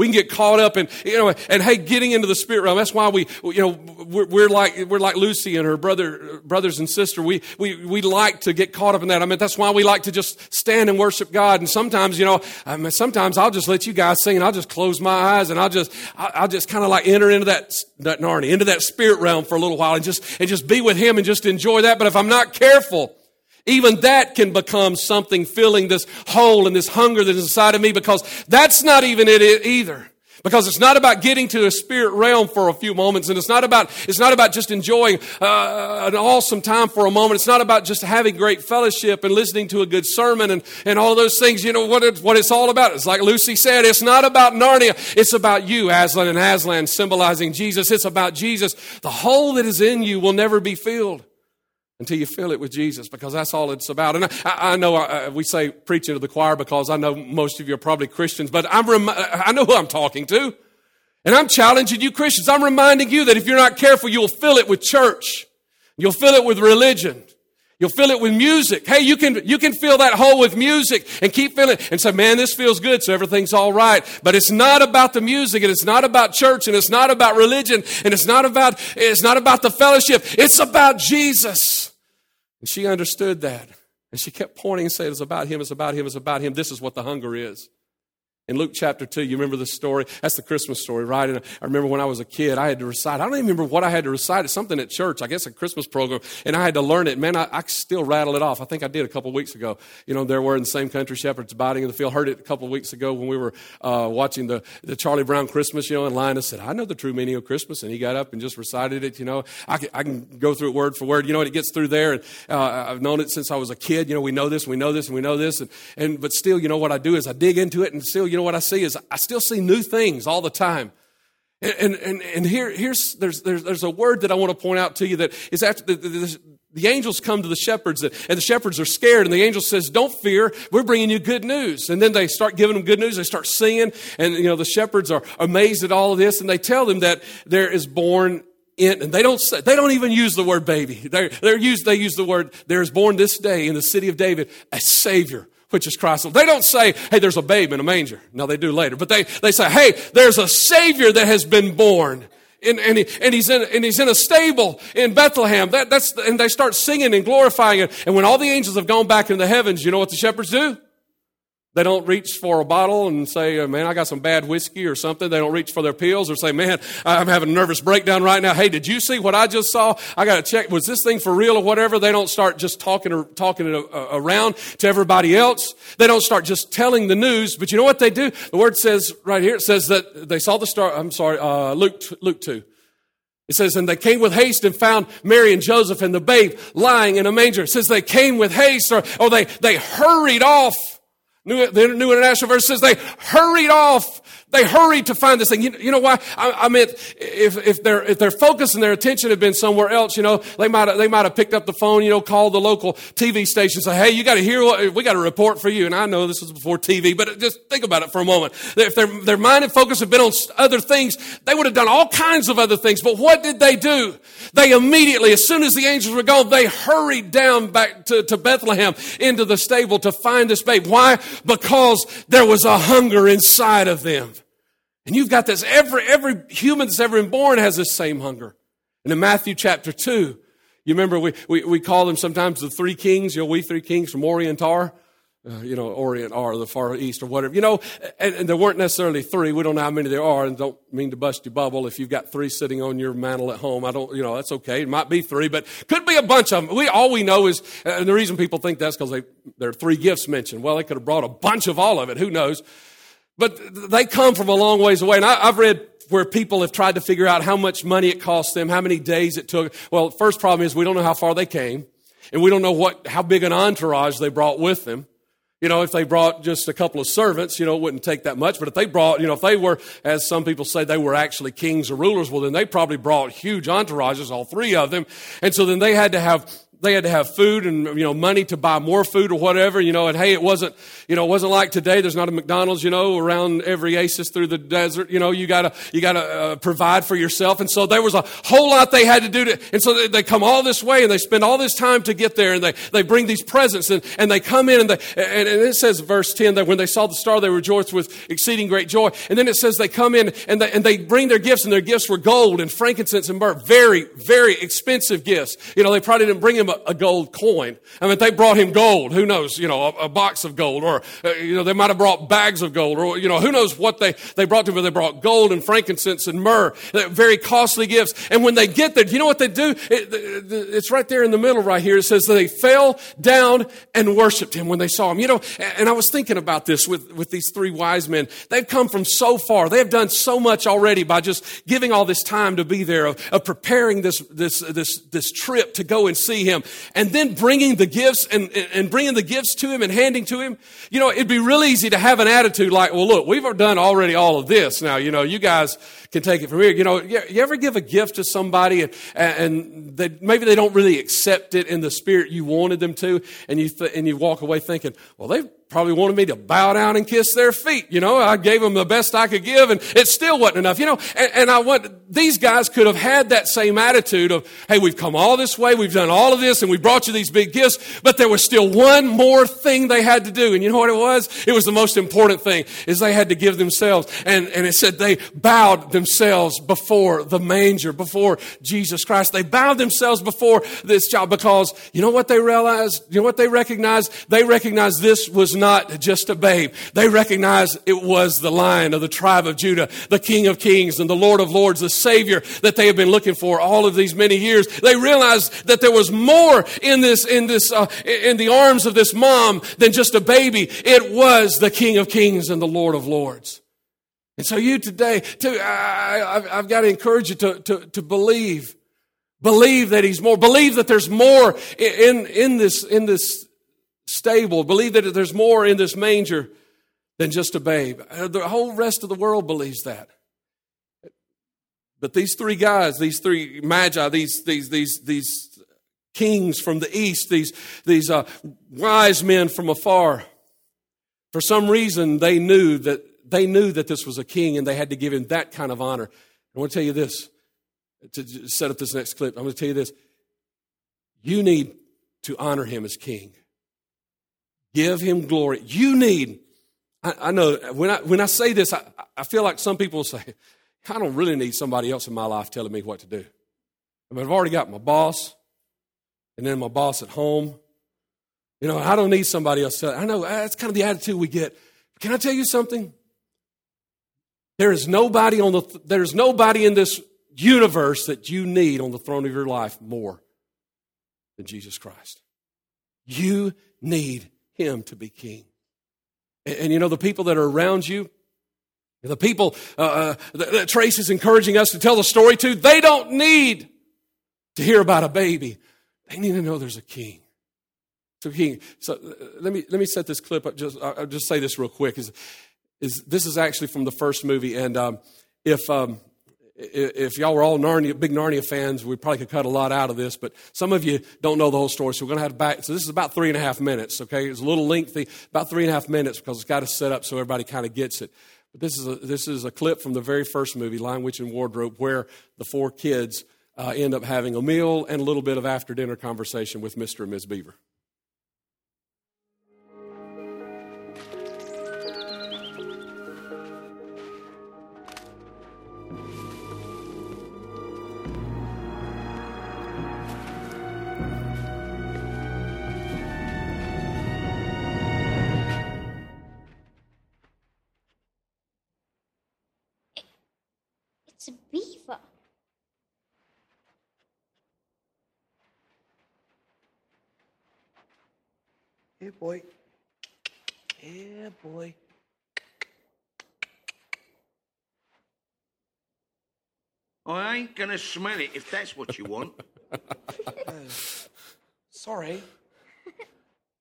[0.00, 2.78] We can get caught up in, you know, and hey, getting into the spirit realm.
[2.78, 6.78] That's why we, you know, we're, we're, like, we're like Lucy and her brother, brothers
[6.78, 7.22] and sister.
[7.22, 9.20] We, we, we like to get caught up in that.
[9.20, 11.60] I mean, that's why we like to just stand and worship God.
[11.60, 14.52] And sometimes, you know, I mean, sometimes I'll just let you guys sing and I'll
[14.52, 17.74] just close my eyes and I'll just, I'll just kind of like enter into that,
[17.98, 20.80] that Narnia, into that spirit realm for a little while and just, and just be
[20.80, 21.98] with Him and just enjoy that.
[21.98, 23.14] But if I'm not careful,
[23.70, 27.80] Even that can become something filling this hole and this hunger that is inside of
[27.80, 30.10] me because that's not even it either.
[30.42, 33.48] Because it's not about getting to a spirit realm for a few moments, and it's
[33.48, 37.36] not about it's not about just enjoying uh, an awesome time for a moment.
[37.36, 40.98] It's not about just having great fellowship and listening to a good sermon and, and
[40.98, 41.62] all those things.
[41.62, 42.94] You know what it, what it's all about.
[42.94, 43.84] It's like Lucy said.
[43.84, 44.94] It's not about Narnia.
[45.14, 47.90] It's about you, Aslan and Aslan, symbolizing Jesus.
[47.90, 48.74] It's about Jesus.
[49.00, 51.22] The hole that is in you will never be filled
[52.00, 54.16] until you fill it with Jesus, because that's all it's about.
[54.16, 57.60] And I, I know I, we say preaching to the choir because I know most
[57.60, 60.56] of you are probably Christians, but I'm rem- I know who I'm talking to.
[61.24, 62.48] And I'm challenging you Christians.
[62.48, 65.46] I'm reminding you that if you're not careful, you'll fill it with church.
[65.98, 67.22] You'll fill it with religion.
[67.80, 68.86] You'll fill it with music.
[68.86, 71.98] Hey, you can, you can fill that hole with music and keep filling it and
[71.98, 74.04] say, man, this feels good, so everything's all right.
[74.22, 77.36] But it's not about the music and it's not about church and it's not about
[77.36, 80.22] religion and it's not about, it's not about the fellowship.
[80.38, 81.92] It's about Jesus.
[82.60, 83.70] And she understood that.
[84.12, 86.52] And she kept pointing and saying, It's about him, it's about him, it's about him.
[86.52, 87.70] This is what the hunger is.
[88.48, 90.06] In Luke chapter 2, you remember the story?
[90.22, 91.30] That's the Christmas story, right?
[91.30, 93.20] And I remember when I was a kid, I had to recite.
[93.20, 94.44] I don't even remember what I had to recite.
[94.44, 97.16] It's something at church, I guess a Christmas program, and I had to learn it.
[97.16, 98.60] Man, I, I still rattle it off.
[98.60, 99.78] I think I did a couple weeks ago.
[100.06, 102.12] You know, there were in the same country, shepherds abiding in the field.
[102.12, 105.46] Heard it a couple weeks ago when we were uh, watching the, the Charlie Brown
[105.46, 107.84] Christmas, you know, and Linus said, I know the true meaning of Christmas.
[107.84, 109.44] And he got up and just recited it, you know.
[109.68, 111.26] I can, I can go through it word for word.
[111.28, 113.70] You know, and it gets through there, and uh, I've known it since I was
[113.70, 114.08] a kid.
[114.08, 115.60] You know, we know this, we know this, and we know this.
[115.60, 118.04] And, and But still, you know, what I do is I dig into it, and
[118.04, 120.92] still, you know, what I see is I still see new things all the time.
[121.62, 124.78] And, and, and here, here's, there's, there's, there's a word that I want to point
[124.78, 126.40] out to you that is after the, the,
[126.72, 129.90] the angels come to the shepherds and the shepherds are scared and the angel says
[129.90, 133.16] don't fear we're bringing you good news and then they start giving them good news
[133.16, 136.48] they start singing and you know the shepherds are amazed at all of this and
[136.48, 138.42] they tell them that there is born
[138.76, 140.94] in, and they don't say, they don't even use the word baby.
[140.94, 144.08] They're, they're used, they use the word, there is born this day in the city
[144.08, 146.30] of David a Savior which is Christ.
[146.32, 148.20] They don't say, hey, there's a babe in a manger.
[148.32, 148.96] No, they do later.
[148.96, 152.26] But they, they say, hey, there's a Savior that has been born.
[152.62, 155.70] And, and, he, and, he's in, and he's in a stable in Bethlehem.
[155.70, 158.04] That, that's, and they start singing and glorifying it.
[158.06, 160.16] And when all the angels have gone back into the heavens, you know what the
[160.16, 160.76] shepherds do?
[161.74, 164.86] They don't reach for a bottle and say, oh, man, I got some bad whiskey
[164.86, 165.30] or something.
[165.30, 168.42] They don't reach for their pills or say, man, I'm having a nervous breakdown right
[168.42, 168.54] now.
[168.54, 169.94] Hey, did you see what I just saw?
[170.16, 170.68] I got to check.
[170.70, 172.00] Was this thing for real or whatever?
[172.00, 175.74] They don't start just talking or talking uh, around to everybody else.
[175.96, 177.56] They don't start just telling the news.
[177.56, 178.32] But you know what they do?
[178.50, 180.92] The word says right here, it says that they saw the star.
[180.92, 182.64] I'm sorry, uh, Luke, Luke 2.
[183.48, 186.58] It says, and they came with haste and found Mary and Joseph and the babe
[186.74, 187.62] lying in a manger.
[187.62, 190.99] It says they came with haste or, or they, they hurried off
[191.44, 194.39] New, the New International Version says they hurried off.
[194.50, 195.62] They hurried to find this thing.
[195.62, 196.18] You, you know why?
[196.36, 199.90] I, I, meant if, if, their, if their focus and their attention had been somewhere
[199.90, 202.20] else, you know, they might have, they might have picked up the phone, you know,
[202.20, 205.20] called the local TV station say, hey, you got to hear what, we got a
[205.20, 205.86] report for you.
[205.86, 208.52] And I know this was before TV, but just think about it for a moment.
[208.76, 211.88] If their, their mind and focus had been on other things, they would have done
[211.88, 213.02] all kinds of other things.
[213.02, 214.18] But what did they do?
[214.52, 218.36] They immediately, as soon as the angels were gone, they hurried down back to, to
[218.36, 220.88] Bethlehem into the stable to find this babe.
[220.88, 221.18] Why?
[221.46, 224.32] Because there was a hunger inside of them.
[225.10, 228.54] And you've got this, every, every human that's ever been born has this same hunger.
[229.04, 230.38] And in Matthew chapter 2,
[230.84, 233.80] you remember we, we, we call them sometimes the three kings, you know, we three
[233.80, 234.94] kings from Orient are.
[235.44, 237.54] Uh, you know, Orient or the Far East or whatever.
[237.54, 237.80] You know,
[238.18, 239.52] and, and, there weren't necessarily three.
[239.52, 241.98] We don't know how many there are, and don't mean to bust your bubble if
[241.98, 243.86] you've got three sitting on your mantle at home.
[243.86, 244.82] I don't, you know, that's okay.
[244.82, 246.76] It might be three, but could be a bunch of them.
[246.76, 249.22] We all we know is, and the reason people think that's because
[249.56, 250.62] there are three gifts mentioned.
[250.62, 252.18] Well, they could have brought a bunch of all of it.
[252.18, 252.62] Who knows?
[253.40, 256.72] But they come from a long ways away, and I, I've read where people have
[256.72, 259.72] tried to figure out how much money it cost them, how many days it took.
[259.90, 261.86] Well, first problem is we don't know how far they came,
[262.34, 265.06] and we don't know what how big an entourage they brought with them.
[265.62, 268.24] You know, if they brought just a couple of servants, you know, it wouldn't take
[268.24, 268.58] that much.
[268.58, 271.14] But if they brought, you know, if they were, as some people say, they were
[271.14, 275.06] actually kings or rulers, well, then they probably brought huge entourages, all three of them.
[275.42, 278.14] And so then they had to have they had to have food and you know
[278.14, 280.74] money to buy more food or whatever you know and hey it wasn't
[281.08, 284.30] you know it wasn't like today there's not a mcdonald's you know around every oasis
[284.30, 287.60] through the desert you know you gotta you gotta uh, provide for yourself.
[287.60, 290.08] And so there was a whole lot they had to do to and so they,
[290.08, 292.62] they, come all this way and they spend all this time to get there and
[292.62, 295.74] they, they bring these presents and, and they come in and they and, and it
[295.74, 299.10] says verse 10 that when they saw the star they rejoiced with exceeding great joy.
[299.28, 301.72] And then it says they come in and they, and they bring their gifts and
[301.72, 303.54] their gifts were gold and frankincense and myrrh.
[303.54, 305.56] Very very expensive gifts.
[305.76, 307.76] You know they probably didn't bring them a, a gold coin.
[308.00, 309.12] I mean, they brought him gold.
[309.12, 309.58] Who knows?
[309.58, 312.28] You know, a, a box of gold, or uh, you know, they might have brought
[312.28, 314.76] bags of gold, or you know, who knows what they they brought to him?
[314.76, 318.28] But they brought gold and frankincense and myrrh, very costly gifts.
[318.30, 319.74] And when they get there, you know what they do?
[319.90, 320.08] It,
[320.50, 321.98] it's right there in the middle, right here.
[321.98, 325.20] It says they fell down and worshipped him when they saw him.
[325.20, 325.40] You know,
[325.78, 328.28] and I was thinking about this with with these three wise men.
[328.48, 329.68] They've come from so far.
[329.68, 333.06] They have done so much already by just giving all this time to be there,
[333.06, 336.59] of, of preparing this this this this trip to go and see him,
[336.94, 340.40] and then bringing the gifts and, and bringing the gifts to him and handing to
[340.40, 340.58] him.
[340.90, 343.78] You know, it'd be real easy to have an attitude like, well, look, we've done
[343.78, 344.82] already all of this.
[344.82, 345.78] Now, you know, you guys
[346.10, 346.72] can take it from here.
[346.72, 350.74] You know, you, ever give a gift to somebody and, and they, maybe they don't
[350.74, 354.16] really accept it in the spirit you wanted them to, and you, th- and you
[354.16, 357.86] walk away thinking, well, they probably wanted me to bow down and kiss their feet.
[357.90, 360.80] You know, I gave them the best I could give and it still wasn't enough.
[360.80, 364.48] You know, and, and I want, these guys could have had that same attitude of,
[364.68, 367.12] hey, we've come all this way, we've done all of this and we brought you
[367.12, 370.54] these big gifts, but there was still one more thing they had to do.
[370.54, 371.28] And you know what it was?
[371.46, 374.12] It was the most important thing is they had to give themselves.
[374.26, 379.32] And, and it said they bowed themselves before the manger, before Jesus Christ.
[379.32, 383.04] They bowed themselves before this child because you know what they realized?
[383.08, 384.12] You know what they recognized?
[384.28, 386.72] They recognized this was not just a babe.
[386.94, 390.98] They recognized it was the lion of the tribe of Judah, the King of Kings
[390.98, 393.94] and the Lord of Lords, the Savior that they have been looking for all of
[393.94, 394.66] these many years.
[394.80, 398.94] They realized that there was more in this, in this, uh, in the arms of
[398.94, 400.68] this mom than just a baby.
[400.70, 403.60] It was the King of Kings and the Lord of Lords.
[404.38, 408.74] And so you today, too, I, have got to encourage you to, to, to believe.
[409.42, 410.36] Believe that he's more.
[410.36, 413.46] Believe that there's more in, in, this, in this
[414.06, 414.64] stable.
[414.64, 416.50] Believe that there's more in this manger
[417.18, 418.00] than just a babe.
[418.10, 420.08] Uh, the whole rest of the world believes that.
[422.00, 425.58] But these three guys, these three magi, these, these, these, these
[426.14, 427.52] kings from the east, these,
[427.84, 428.26] these uh,
[428.70, 430.24] wise men from afar,
[431.32, 434.74] for some reason they knew that they knew that this was a king and they
[434.74, 436.10] had to give him that kind of honor.
[436.56, 437.28] I want to tell you this
[438.12, 439.36] to set up this next clip.
[439.36, 439.92] I'm going to tell you this.
[441.22, 441.74] You need
[442.24, 443.34] to honor him as king.
[444.74, 445.62] Give him glory.
[445.64, 446.40] You need,
[447.02, 448.82] I, I know when I, when I say this, I,
[449.16, 450.22] I feel like some people say,
[450.88, 453.24] I don't really need somebody else in my life telling me what to do.
[454.10, 455.34] I mean, I've already got my boss
[456.36, 457.54] and then my boss at home.
[458.60, 459.80] You know, I don't need somebody else.
[459.80, 461.56] To, I know uh, that's kind of the attitude we get.
[462.00, 462.92] Can I tell you something?
[464.58, 467.00] There is nobody on the there's nobody in this
[467.34, 470.22] universe that you need on the throne of your life more
[471.36, 472.20] than Jesus Christ.
[473.06, 474.30] You need
[474.60, 475.44] him to be king.
[476.44, 478.10] And, and you know, the people that are around you,
[479.02, 482.54] the people uh, uh, that, that Trace is encouraging us to tell the story to,
[482.54, 483.68] they don't need
[484.56, 485.56] to hear about a baby.
[486.08, 487.20] They need to know there's a king.
[488.22, 488.60] So, king.
[488.80, 490.54] So uh, let me let me set this clip up.
[490.54, 491.96] Just I'll just say this real quick.
[491.96, 492.12] Is
[492.80, 494.98] is this is actually from the first movie, and um,
[495.44, 496.00] if um,
[496.60, 499.90] if y'all were all Narnia, big Narnia fans, we probably could cut a lot out
[499.90, 502.22] of this, but some of you don't know the whole story, so we're going to
[502.22, 502.64] have to back.
[502.64, 504.28] So this is about three and a half minutes, okay?
[504.28, 506.92] It's a little lengthy, about three and a half minutes because it's got to set
[506.92, 508.12] up so everybody kind of gets it.
[508.52, 511.20] But this is a, this is a clip from the very first movie, Lion, Witch,
[511.20, 513.24] and Wardrobe, where the four kids
[513.56, 516.76] uh, end up having a meal and a little bit of after dinner conversation with
[516.76, 517.00] Mr.
[517.00, 517.26] and Ms.
[517.26, 517.56] Beaver.
[549.10, 549.42] Yeah, boy.
[550.80, 551.74] Yeah, boy.
[557.06, 559.32] I ain't gonna smell it if that's what you want.
[560.46, 560.52] uh,
[561.70, 562.22] sorry.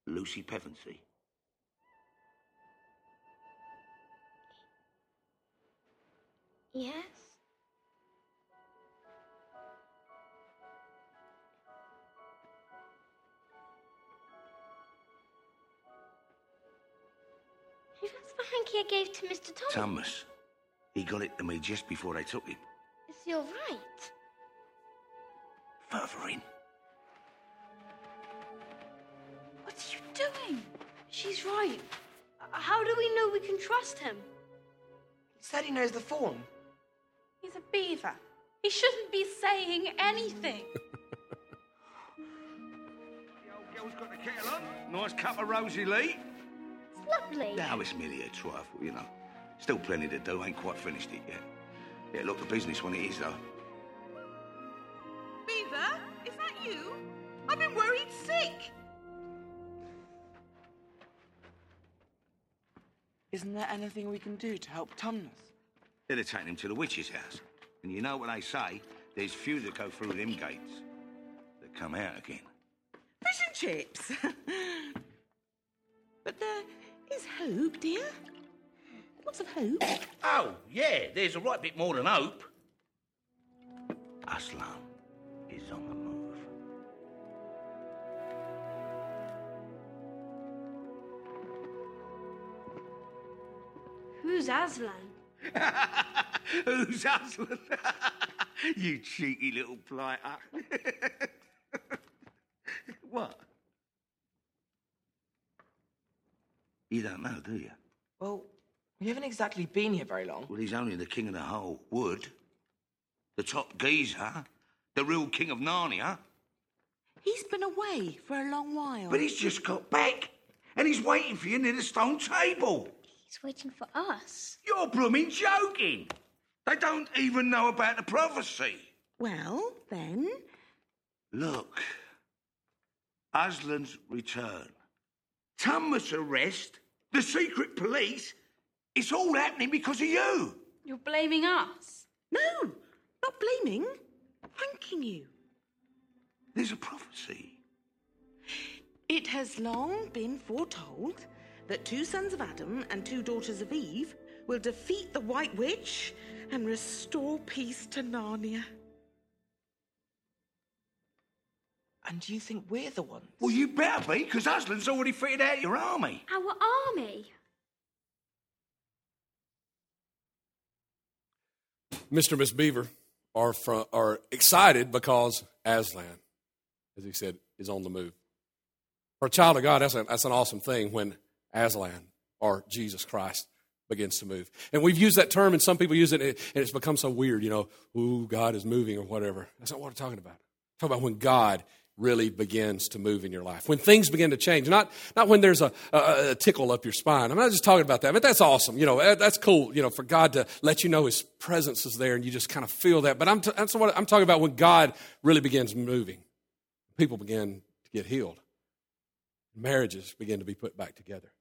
[0.05, 0.99] Lucy Pevensey.
[6.73, 7.28] Yes?
[18.51, 19.53] Hanky I gave to Mr.
[19.53, 19.73] Tumnus?
[19.73, 20.23] Tumnus.
[20.93, 22.57] He got it to me just before I took him.
[23.09, 24.11] Is he all right?
[25.89, 26.41] Further in.
[29.63, 30.63] What are you doing?
[31.09, 31.79] She's right.
[32.51, 34.15] How do we know we can trust him?
[35.37, 36.37] He said he knows the form.
[37.41, 38.13] He's a beaver.
[38.61, 40.63] He shouldn't be saying anything.
[42.17, 44.91] the old Girl's got the kettle on.
[44.91, 46.17] Nice cup of rosy Lee.
[47.09, 47.55] It's lovely.
[47.55, 49.05] Now it's merely a trifle, you know.
[49.59, 50.43] Still plenty to do.
[50.43, 51.41] Ain't quite finished it yet.
[52.13, 53.33] Yeah, look, the business when it is, though.
[55.47, 56.93] Beaver, is that you?
[57.47, 58.71] I've been worried sick.
[63.31, 65.29] Isn't there anything we can do to help Tumnus?
[66.07, 67.41] They'd have taken him to the witch's house.
[67.83, 68.81] And you know what they say?
[69.15, 70.81] There's few that go through them gates
[71.61, 72.39] that come out again.
[73.23, 74.11] Fish and chips.
[76.23, 76.63] but there
[77.13, 78.05] is hope, dear.
[79.25, 79.83] Lots of hope.
[80.23, 82.43] Oh, yeah, there's a right bit more than hope.
[84.27, 84.65] Aslan
[85.49, 86.35] is on the move.
[94.21, 94.91] Who's Aslan?
[96.65, 97.59] Who's Aslan?
[98.75, 100.37] you cheeky little blighter.
[103.09, 103.39] what?
[106.89, 107.71] You don't know, do you?
[108.19, 108.43] Well,
[108.99, 110.45] we haven't exactly been here very long.
[110.49, 112.27] Well, he's only the king of the whole wood.
[113.37, 114.45] The top geezer.
[114.95, 116.17] The real king of Narnia.
[117.21, 119.09] He's been away for a long while.
[119.09, 120.29] But he's just got back.
[120.75, 122.87] And he's waiting for you near the stone table.
[123.27, 124.57] He's waiting for us.
[124.65, 126.07] You're blooming joking.
[126.65, 128.75] They don't even know about the prophecy.
[129.19, 130.29] Well, then,
[131.31, 131.79] Look.
[133.35, 134.67] Aslan's return.
[135.59, 136.79] Tumnus' arrest.
[137.11, 138.33] The secret police.
[138.95, 140.55] It's all happening because of you.
[140.83, 142.05] You're blaming us.
[142.31, 142.71] no,
[143.23, 143.85] not blaming,
[144.57, 145.25] thanking you.
[146.55, 147.57] There's a prophecy.
[149.07, 151.25] It has long been foretold
[151.67, 154.15] that two sons of Adam and two daughters of Eve
[154.47, 156.13] will defeat the White Witch
[156.51, 158.63] and restore peace to Narnia.
[162.09, 163.25] And do you think we're the ones?
[163.39, 166.25] Well, you better be, because Aslan's already fitted out your army.
[166.33, 166.55] Our
[166.97, 167.25] army.
[172.11, 172.31] Mr.
[172.31, 172.87] and Miss Beaver
[173.35, 176.05] are, from, are excited because Aslan,
[176.97, 178.13] as he said, is on the move.
[179.19, 181.15] For a child of God, that's, a, that's an awesome thing when
[181.53, 182.07] Aslan
[182.39, 183.47] or Jesus Christ
[183.87, 184.49] begins to move.
[184.73, 187.43] And we've used that term, and some people use it, and it's become so weird,
[187.43, 189.47] you know, ooh, God is moving or whatever.
[189.59, 190.33] That's not what we're talking about.
[190.33, 191.63] I'm talking about when God
[191.99, 193.67] really begins to move in your life.
[193.67, 196.93] When things begin to change, not, not when there's a, a, a tickle up your
[196.93, 197.29] spine.
[197.29, 198.77] I'm not just talking about that, but that's awesome.
[198.77, 201.97] You know, that's cool, you know, for God to let you know His presence is
[201.97, 203.19] there and you just kind of feel that.
[203.19, 206.19] But I'm, t- that's what I'm talking about when God really begins moving.
[206.97, 208.39] People begin to get healed.
[209.55, 211.31] Marriages begin to be put back together.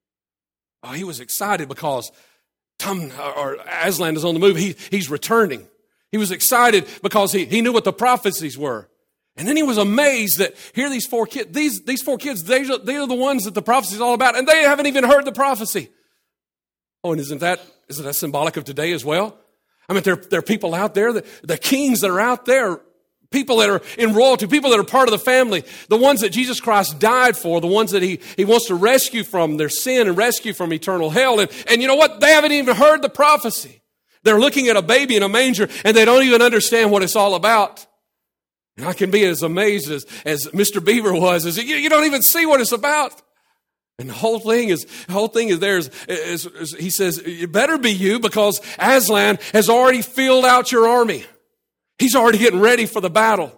[0.82, 2.10] Oh, he was excited because
[2.78, 4.56] Tum, or Aslan is on the move.
[4.56, 5.66] He, he's returning.
[6.10, 8.88] He was excited because he, he knew what the prophecies were.
[9.38, 12.64] And then he was amazed that here these four kids, these, these four kids, they,
[12.64, 15.24] they are the ones that the prophecy is all about, and they haven't even heard
[15.24, 15.90] the prophecy.
[17.04, 19.38] Oh, and isn't that, isn't that symbolic of today as well?
[19.88, 22.80] I mean, there, there are people out there, that, the kings that are out there,
[23.30, 26.30] people that are in royalty, people that are part of the family, the ones that
[26.30, 30.08] Jesus Christ died for, the ones that he, he wants to rescue from their sin
[30.08, 31.38] and rescue from eternal hell.
[31.38, 32.20] And, and you know what?
[32.20, 33.82] They haven't even heard the prophecy.
[34.24, 37.16] They're looking at a baby in a manger and they don't even understand what it's
[37.16, 37.86] all about.
[38.78, 40.82] And I can be as amazed as, as Mr.
[40.82, 43.20] Beaver was, as you, you don't even see what it's about.
[43.98, 47.18] And the whole thing is, the whole thing is there is, is, is, he says,
[47.18, 51.24] it better be you because Aslan has already filled out your army.
[51.98, 53.57] He's already getting ready for the battle.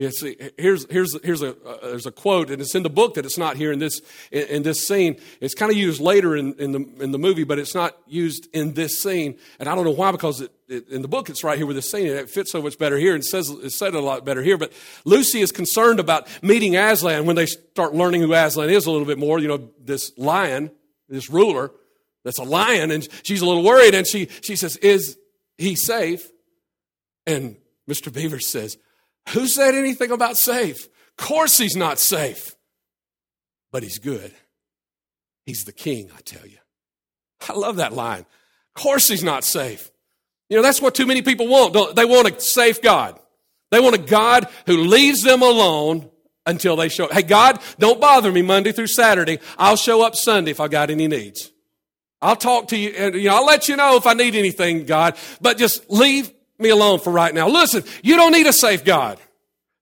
[0.00, 3.14] You see, here's, here's, here's a, uh, there's a quote, and it's in the book
[3.14, 4.00] that it's not here in this,
[4.32, 5.20] in, in this scene.
[5.42, 8.48] It's kind of used later in, in, the, in the movie, but it's not used
[8.54, 9.38] in this scene.
[9.58, 11.76] And I don't know why, because it, it, in the book it's right here with
[11.76, 14.24] this scene, and it fits so much better here, and says, it's said a lot
[14.24, 14.56] better here.
[14.56, 14.72] But
[15.04, 19.06] Lucy is concerned about meeting Aslan when they start learning who Aslan is a little
[19.06, 19.38] bit more.
[19.38, 20.70] You know, this lion,
[21.10, 21.72] this ruler,
[22.24, 25.18] that's a lion, and she's a little worried, and she, she says, Is
[25.58, 26.26] he safe?
[27.26, 28.10] And Mr.
[28.10, 28.78] Beaver says,
[29.28, 30.86] who said anything about safe?
[30.86, 32.54] Of course he's not safe.
[33.70, 34.32] But he's good.
[35.46, 36.58] He's the king, I tell you.
[37.48, 38.20] I love that line.
[38.76, 39.90] Of course he's not safe.
[40.48, 41.74] You know, that's what too many people want.
[41.74, 43.18] Don't, they want a safe God.
[43.70, 46.10] They want a God who leaves them alone
[46.44, 47.12] until they show up.
[47.12, 49.38] Hey, God, don't bother me Monday through Saturday.
[49.56, 51.52] I'll show up Sunday if I got any needs.
[52.20, 54.84] I'll talk to you and you know, I'll let you know if I need anything,
[54.84, 56.30] God, but just leave
[56.60, 57.48] me alone for right now.
[57.48, 59.18] Listen, you don't need a safe God.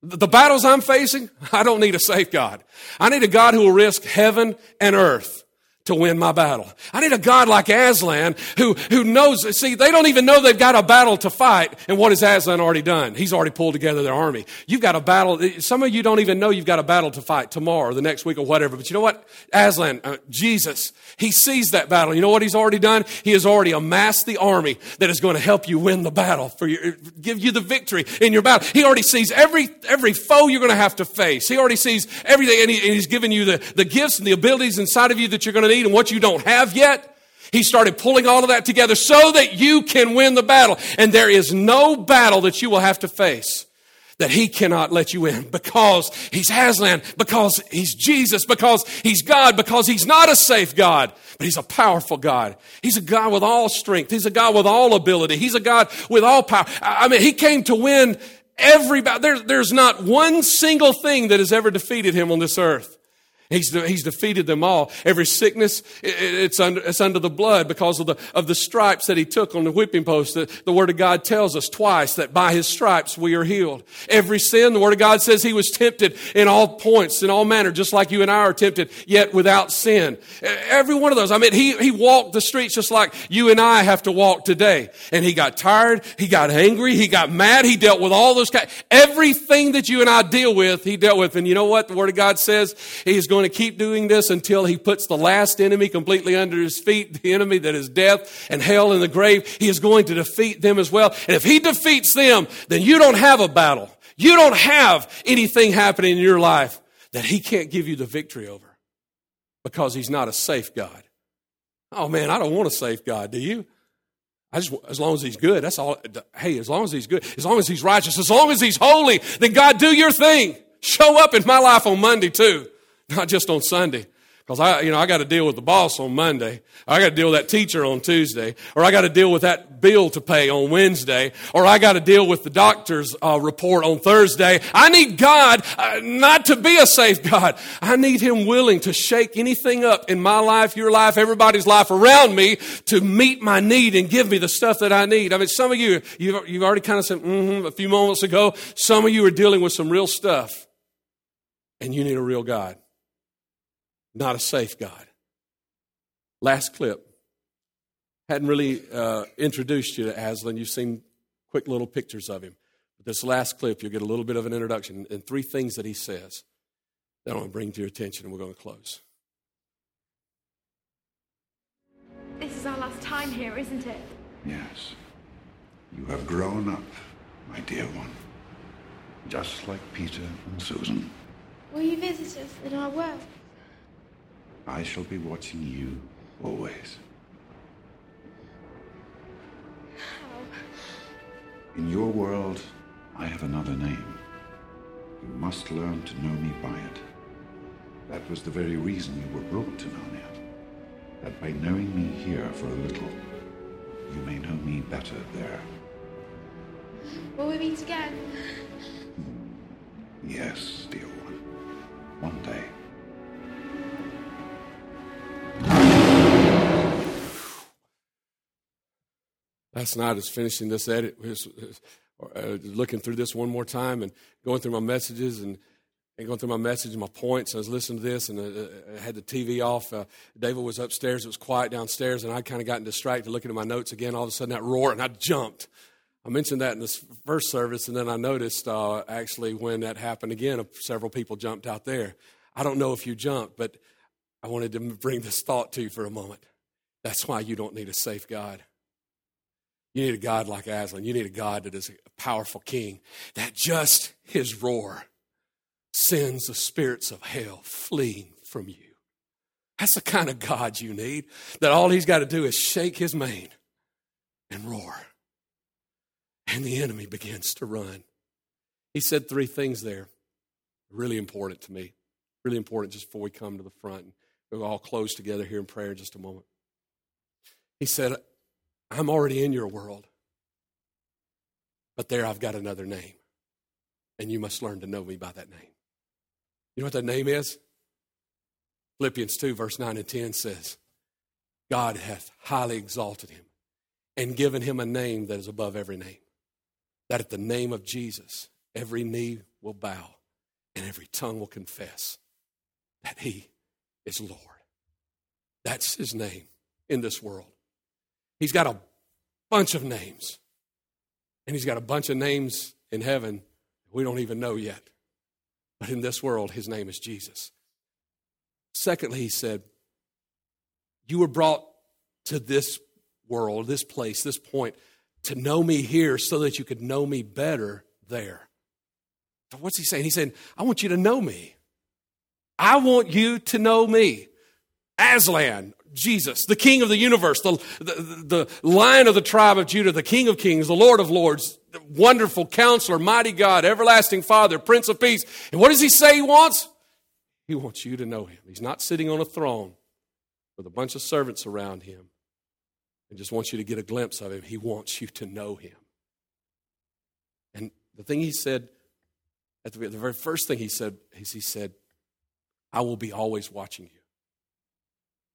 [0.03, 2.63] The battles I'm facing, I don't need a safe God.
[3.01, 5.45] I need a God who will risk heaven and earth
[5.89, 6.71] to win my battle.
[6.93, 10.59] I need a God like Aslan who, who knows, see, they don't even know they've
[10.59, 11.79] got a battle to fight.
[11.89, 13.15] And what has Aslan already done?
[13.15, 14.47] He's already pulled together their army.
[14.67, 15.41] You've got a battle.
[15.59, 18.03] Some of you don't even know you've got a battle to fight tomorrow or the
[18.03, 18.77] next week or whatever.
[18.77, 19.27] But you know what?
[19.53, 22.15] Aslan, uh, Jesus, he sees that battle.
[22.15, 23.05] You know what he's already done?
[23.25, 26.49] He has already amassed the army that is going to help you win the battle
[26.49, 28.69] for your, give you the victory in your battle.
[28.73, 31.49] He already sees every, every foe you're going to have to face.
[31.49, 34.33] He already sees everything and, he, and he's given you the, the gifts and the
[34.33, 37.17] abilities inside of you that you're going to need and what you don't have yet.
[37.53, 40.79] He started pulling all of that together so that you can win the battle.
[40.99, 43.67] And there is no battle that you will have to face
[44.19, 49.57] that he cannot let you in because he's Aslan, because he's Jesus, because he's God,
[49.57, 52.57] because he's not a safe God, but he's a powerful God.
[52.83, 54.11] He's a God with all strength.
[54.11, 55.37] He's a God with all ability.
[55.37, 56.67] He's a God with all power.
[56.83, 58.19] I mean, he came to win
[58.59, 59.21] every battle.
[59.21, 62.98] There, there's not one single thing that has ever defeated him on this earth.
[63.51, 64.91] He's, he's defeated them all.
[65.07, 69.17] Every sickness, it's under, it's under the blood because of the, of the stripes that
[69.17, 70.35] he took on the whipping post.
[70.35, 73.85] The, the Word of God tells us twice that by his stripes we are healed.
[74.11, 77.47] Every sin, the Word of God says he was tempted in all points, in all
[77.47, 80.19] manner, just like you and I are tempted, yet without sin.
[80.43, 81.31] Every one of those.
[81.31, 84.45] I mean, he, he walked the streets just like you and I have to walk
[84.45, 84.91] today.
[85.11, 88.51] And he got tired, he got angry, he got mad, he dealt with all those
[88.91, 91.37] everything that you and I deal with, he dealt with.
[91.37, 92.75] And you know what the Word of God says?
[93.05, 96.61] He's going going to keep doing this until he puts the last enemy completely under
[96.61, 99.47] his feet, the enemy that is death and hell and the grave.
[99.61, 101.15] He is going to defeat them as well.
[101.29, 103.91] And if he defeats them, then you don't have a battle.
[104.17, 106.81] You don't have anything happening in your life
[107.13, 108.77] that he can't give you the victory over
[109.63, 111.05] because he's not a safe God.
[111.93, 113.65] Oh man, I don't want a safe God, do you?
[114.53, 115.99] I just, as long as he's good, that's all.
[116.35, 118.77] Hey, as long as he's good, as long as he's righteous, as long as he's
[118.77, 120.57] holy, then God do your thing.
[120.81, 122.69] Show up in my life on Monday too
[123.17, 124.07] not just on Sunday.
[124.49, 126.63] Because I, you know, I got to deal with the boss on Monday.
[126.87, 128.55] I got to deal with that teacher on Tuesday.
[128.75, 131.33] Or I got to deal with that bill to pay on Wednesday.
[131.53, 134.61] Or I got to deal with the doctor's uh, report on Thursday.
[134.73, 137.59] I need God uh, not to be a safe God.
[137.83, 141.91] I need Him willing to shake anything up in my life, your life, everybody's life
[141.91, 145.35] around me to meet my need and give me the stuff that I need.
[145.35, 148.23] I mean, some of you, you've, you've already kind of said, mm-hmm, a few moments
[148.23, 150.67] ago, some of you are dealing with some real stuff.
[151.83, 152.79] And you need a real God
[154.19, 155.07] not a safe God.
[156.41, 157.05] Last clip.
[158.29, 160.57] Hadn't really uh, introduced you to Aslan.
[160.57, 161.03] You've seen
[161.51, 162.55] quick little pictures of him.
[162.99, 165.77] But this last clip, you'll get a little bit of an introduction and three things
[165.77, 166.43] that he says
[167.25, 169.01] that I want to bring to your attention, and we're going to close.
[172.39, 174.01] This is our last time here, isn't it?
[174.45, 174.95] Yes.
[175.97, 176.83] You have grown up,
[177.51, 178.11] my dear one.
[179.29, 181.11] Just like Peter and Susan.
[181.73, 183.21] Will you visit us in our world?
[184.69, 185.99] I shall be watching you
[186.45, 186.99] always.
[189.97, 190.41] How?
[191.77, 192.61] In your world,
[193.17, 194.19] I have another name.
[195.23, 197.01] You must learn to know me by it.
[198.11, 200.29] That was the very reason you were brought to Narnia.
[201.23, 203.11] That by knowing me here for a little,
[204.15, 205.61] you may know me better there.
[207.39, 208.19] Will we meet again?
[210.27, 211.41] Yes, dear one.
[212.21, 212.65] One day.
[219.79, 221.47] Last night I was finishing this edit, was,
[222.35, 224.11] uh, looking through this one more time and
[224.45, 225.57] going through my messages and,
[226.19, 227.55] and going through my message and my points.
[227.55, 229.93] I was listening to this and uh, I had the TV off.
[229.93, 231.25] Uh, David was upstairs.
[231.25, 234.17] It was quiet downstairs and I'd kind of gotten distracted looking at my notes again.
[234.17, 235.69] All of a sudden that roar and I jumped.
[236.27, 239.97] I mentioned that in this first service and then I noticed uh, actually when that
[239.97, 242.17] happened again, several people jumped out there.
[242.57, 243.77] I don't know if you jumped, but
[244.43, 246.45] I wanted to bring this thought to you for a moment.
[247.05, 248.65] That's why you don't need a safe God.
[249.95, 251.05] You need a God like Aslan.
[251.05, 253.01] You need a God that is a powerful king,
[253.35, 255.05] that just his roar
[255.93, 258.77] sends the spirits of hell fleeing from you.
[259.79, 261.27] That's the kind of God you need,
[261.61, 263.49] that all he's got to do is shake his mane
[264.51, 264.95] and roar.
[266.47, 268.05] And the enemy begins to run.
[268.95, 270.09] He said three things there,
[270.91, 271.95] really important to me,
[272.45, 274.15] really important just before we come to the front.
[274.51, 276.47] We'll all close together here in prayer in just a moment.
[277.79, 278.17] He said,
[278.91, 280.07] I'm already in your world.
[281.97, 283.15] But there I've got another name.
[284.19, 285.71] And you must learn to know me by that name.
[286.75, 287.59] You know what that name is?
[288.99, 290.77] Philippians 2, verse 9 and 10 says,
[291.71, 293.45] God hath highly exalted him
[294.17, 296.19] and given him a name that is above every name.
[297.09, 300.15] That at the name of Jesus, every knee will bow
[300.75, 302.19] and every tongue will confess
[303.05, 303.51] that he
[304.05, 304.41] is Lord.
[305.65, 306.45] That's his name
[306.89, 307.53] in this world.
[308.41, 308.77] He's got a
[309.51, 310.39] bunch of names.
[311.47, 313.43] And he's got a bunch of names in heaven
[313.91, 314.91] we don't even know yet.
[315.81, 317.53] But in this world, his name is Jesus.
[318.75, 319.63] Secondly, he said,
[321.07, 321.65] You were brought
[322.27, 322.79] to this
[323.29, 324.75] world, this place, this point,
[325.25, 328.49] to know me here so that you could know me better there.
[329.53, 330.05] So what's he saying?
[330.05, 331.55] He's saying, I want you to know me.
[332.59, 334.29] I want you to know me.
[334.99, 339.67] Aslan, Jesus, the King of the universe, the, the, the Lion of the tribe of
[339.67, 341.59] Judah, the King of kings, the Lord of lords,
[341.89, 345.25] wonderful counselor, mighty God, everlasting Father, Prince of Peace.
[345.53, 346.69] And what does he say he wants?
[347.47, 348.39] He wants you to know him.
[348.47, 349.73] He's not sitting on a throne
[350.57, 352.11] with a bunch of servants around him
[353.11, 354.43] and just wants you to get a glimpse of him.
[354.43, 355.77] He wants you to know him.
[357.55, 358.69] And the thing he said,
[359.65, 361.73] at the, the very first thing he said, is he said,
[362.73, 363.98] I will be always watching you.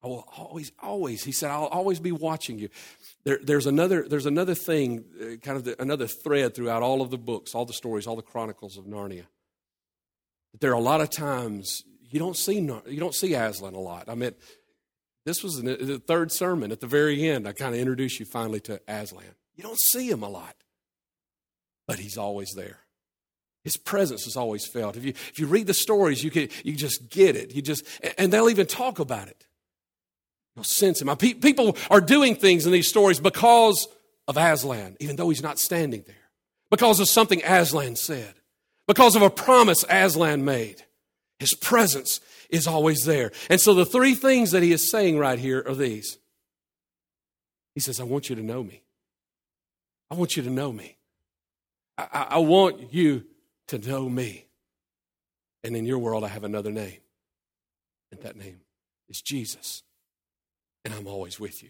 [0.04, 2.70] I will always, always, he said, I'll always be watching you.
[3.24, 7.10] There, there's, another, there's another thing, uh, kind of the, another thread throughout all of
[7.10, 9.24] the books, all the stories, all the chronicles of Narnia.
[10.60, 14.10] There are a lot of times you don't see, you don't see Aslan a lot.
[14.10, 14.34] I mean,
[15.26, 17.48] this was the third sermon at the very end.
[17.48, 19.24] I kind of introduced you finally to Aslan.
[19.56, 20.56] You don't see him a lot,
[21.88, 22.80] but he's always there.
[23.64, 24.98] His presence is always felt.
[24.98, 27.56] If you, if you read the stories, you, can, you just get it.
[27.56, 27.86] You just,
[28.18, 29.46] and they'll even talk about it.
[30.56, 31.16] You'll sense him.
[31.18, 33.88] People are doing things in these stories because
[34.28, 36.16] of Aslan, even though he's not standing there.
[36.70, 38.36] Because of something Aslan said.
[38.88, 40.84] Because of a promise Aslan made.
[41.40, 43.32] His presence is always there.
[43.50, 46.20] And so the three things that he is saying right here are these.
[47.74, 48.84] He says, I want you to know me.
[50.12, 50.98] I want you to know me.
[51.98, 53.26] I, I want you
[53.68, 54.46] to know me.
[55.64, 57.00] And in your world, I have another name.
[58.12, 58.60] And that name
[59.10, 59.82] is Jesus
[60.86, 61.70] and I'm always with you.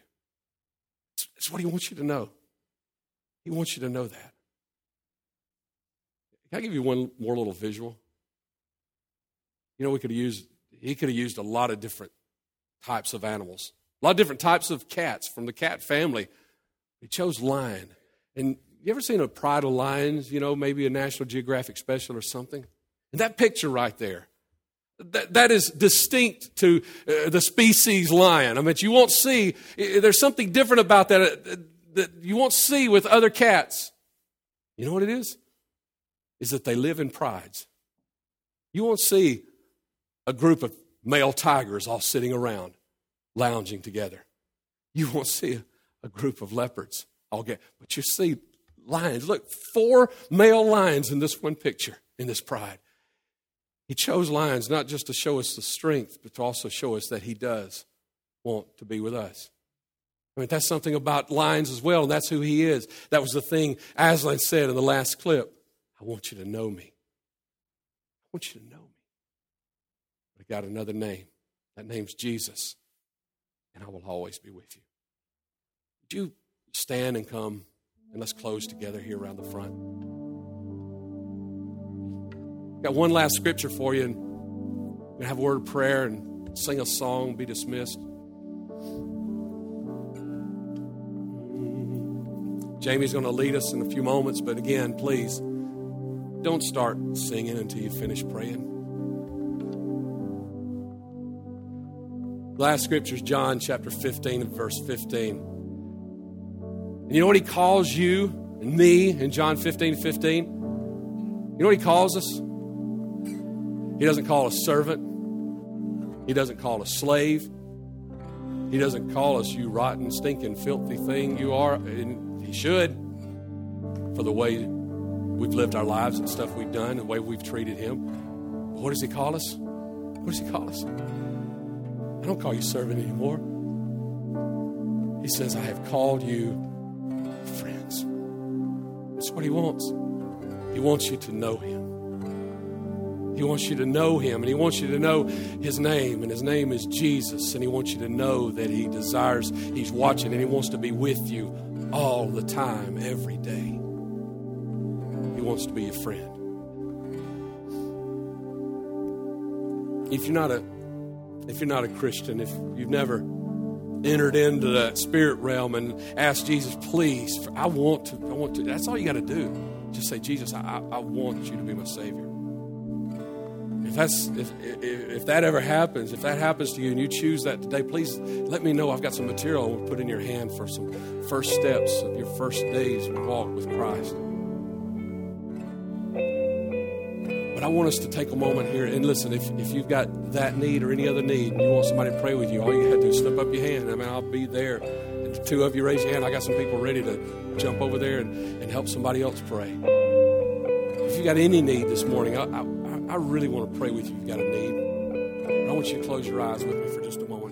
[1.36, 2.30] That's what he wants you to know.
[3.44, 4.34] He wants you to know that.
[6.50, 7.98] Can I give you one more little visual?
[9.78, 12.12] You know, we could have used, he could have used a lot of different
[12.86, 16.28] types of animals, a lot of different types of cats from the cat family.
[17.02, 17.90] He chose lion.
[18.36, 22.16] And you ever seen a pride of lions, you know, maybe a National Geographic special
[22.16, 22.66] or something?
[23.12, 24.28] And that picture right there,
[25.12, 28.58] that, that is distinct to uh, the species lion.
[28.58, 31.56] I mean, you won't see, there's something different about that uh,
[31.94, 33.92] that you won't see with other cats.
[34.78, 35.38] You know what it is?
[36.40, 37.68] Is that they live in prides.
[38.74, 39.44] You won't see
[40.26, 40.74] a group of
[41.04, 42.74] male tigers all sitting around,
[43.36, 44.26] lounging together.
[44.94, 45.66] You won't see a,
[46.04, 48.38] a group of leopards all get, but you see
[48.86, 49.28] lions.
[49.28, 52.80] Look, four male lions in this one picture, in this pride.
[53.88, 57.08] He chose lions not just to show us the strength, but to also show us
[57.08, 57.86] that He does
[58.44, 59.50] want to be with us.
[60.36, 62.88] I mean, that's something about lions as well, and that's who He is.
[63.10, 65.54] That was the thing Aslan said in the last clip.
[66.02, 66.94] I want you to know me.
[66.94, 68.96] I want you to know me.
[70.36, 71.28] But I got another name.
[71.76, 72.76] That name's Jesus,
[73.76, 74.82] and I will always be with you.
[76.02, 76.34] Would you
[76.74, 77.66] stand and come
[78.12, 80.23] and let's close together here around the front?
[82.84, 86.04] Got one last scripture for you, and we're going to have a word of prayer
[86.04, 87.98] and sing a song, be dismissed.
[92.84, 95.40] Jamie's going to lead us in a few moments, but again, please
[96.42, 98.74] don't start singing until you finish praying.
[102.58, 105.38] last scripture is John chapter 15 and verse 15.
[105.38, 108.26] And you know what he calls you
[108.62, 110.46] and me in John 15 15?
[110.46, 110.52] You
[111.60, 112.42] know what he calls us?
[114.00, 116.28] He doesn't call us servant.
[116.28, 117.50] He doesn't call us slave.
[118.72, 121.76] He doesn't call us, you rotten, stinking, filthy thing you are.
[121.76, 122.92] And he should
[124.16, 127.44] for the way we've lived our lives and stuff we've done, and the way we've
[127.44, 128.74] treated him.
[128.74, 129.56] What does he call us?
[129.58, 130.84] What does he call us?
[130.84, 133.38] I don't call you servant anymore.
[135.22, 136.54] He says, I have called you
[137.60, 138.04] friends.
[139.16, 139.86] That's what he wants.
[140.74, 141.93] He wants you to know him.
[143.36, 146.32] He wants you to know Him, and He wants you to know His name, and
[146.32, 147.54] His name is Jesus.
[147.54, 150.78] And He wants you to know that He desires, He's watching, and He wants to
[150.78, 151.56] be with you
[151.92, 153.80] all the time, every day.
[155.36, 156.30] He wants to be your friend.
[160.14, 160.64] If you're not a
[161.48, 163.18] if you're not a Christian, if you've never
[164.06, 168.64] entered into that spirit realm and asked Jesus, please, I want to, I want to.
[168.64, 169.54] That's all you got to do.
[169.92, 172.33] Just say, Jesus, I, I want you to be my Savior
[173.94, 177.08] if that's if, if, if that ever happens, if that happens to you and you
[177.08, 178.90] choose that today, please let me know.
[178.90, 180.92] I've got some material I will put in your hand for some
[181.30, 184.16] first steps of your first days walk with Christ.
[187.54, 189.32] But I want us to take a moment here and listen.
[189.32, 192.20] If, if you've got that need or any other need, and you want somebody to
[192.20, 193.92] pray with you, all you have to do is slip up your hand.
[193.92, 194.80] I mean, I'll be there.
[194.80, 196.26] The two of you raise your hand.
[196.26, 199.70] I got some people ready to jump over there and, and help somebody else pray.
[199.70, 202.64] If you got any need this morning, I, I,
[203.10, 204.16] I really want to pray with you.
[204.16, 205.70] You've got a need.
[205.70, 207.43] I want you to close your eyes with me for just a moment.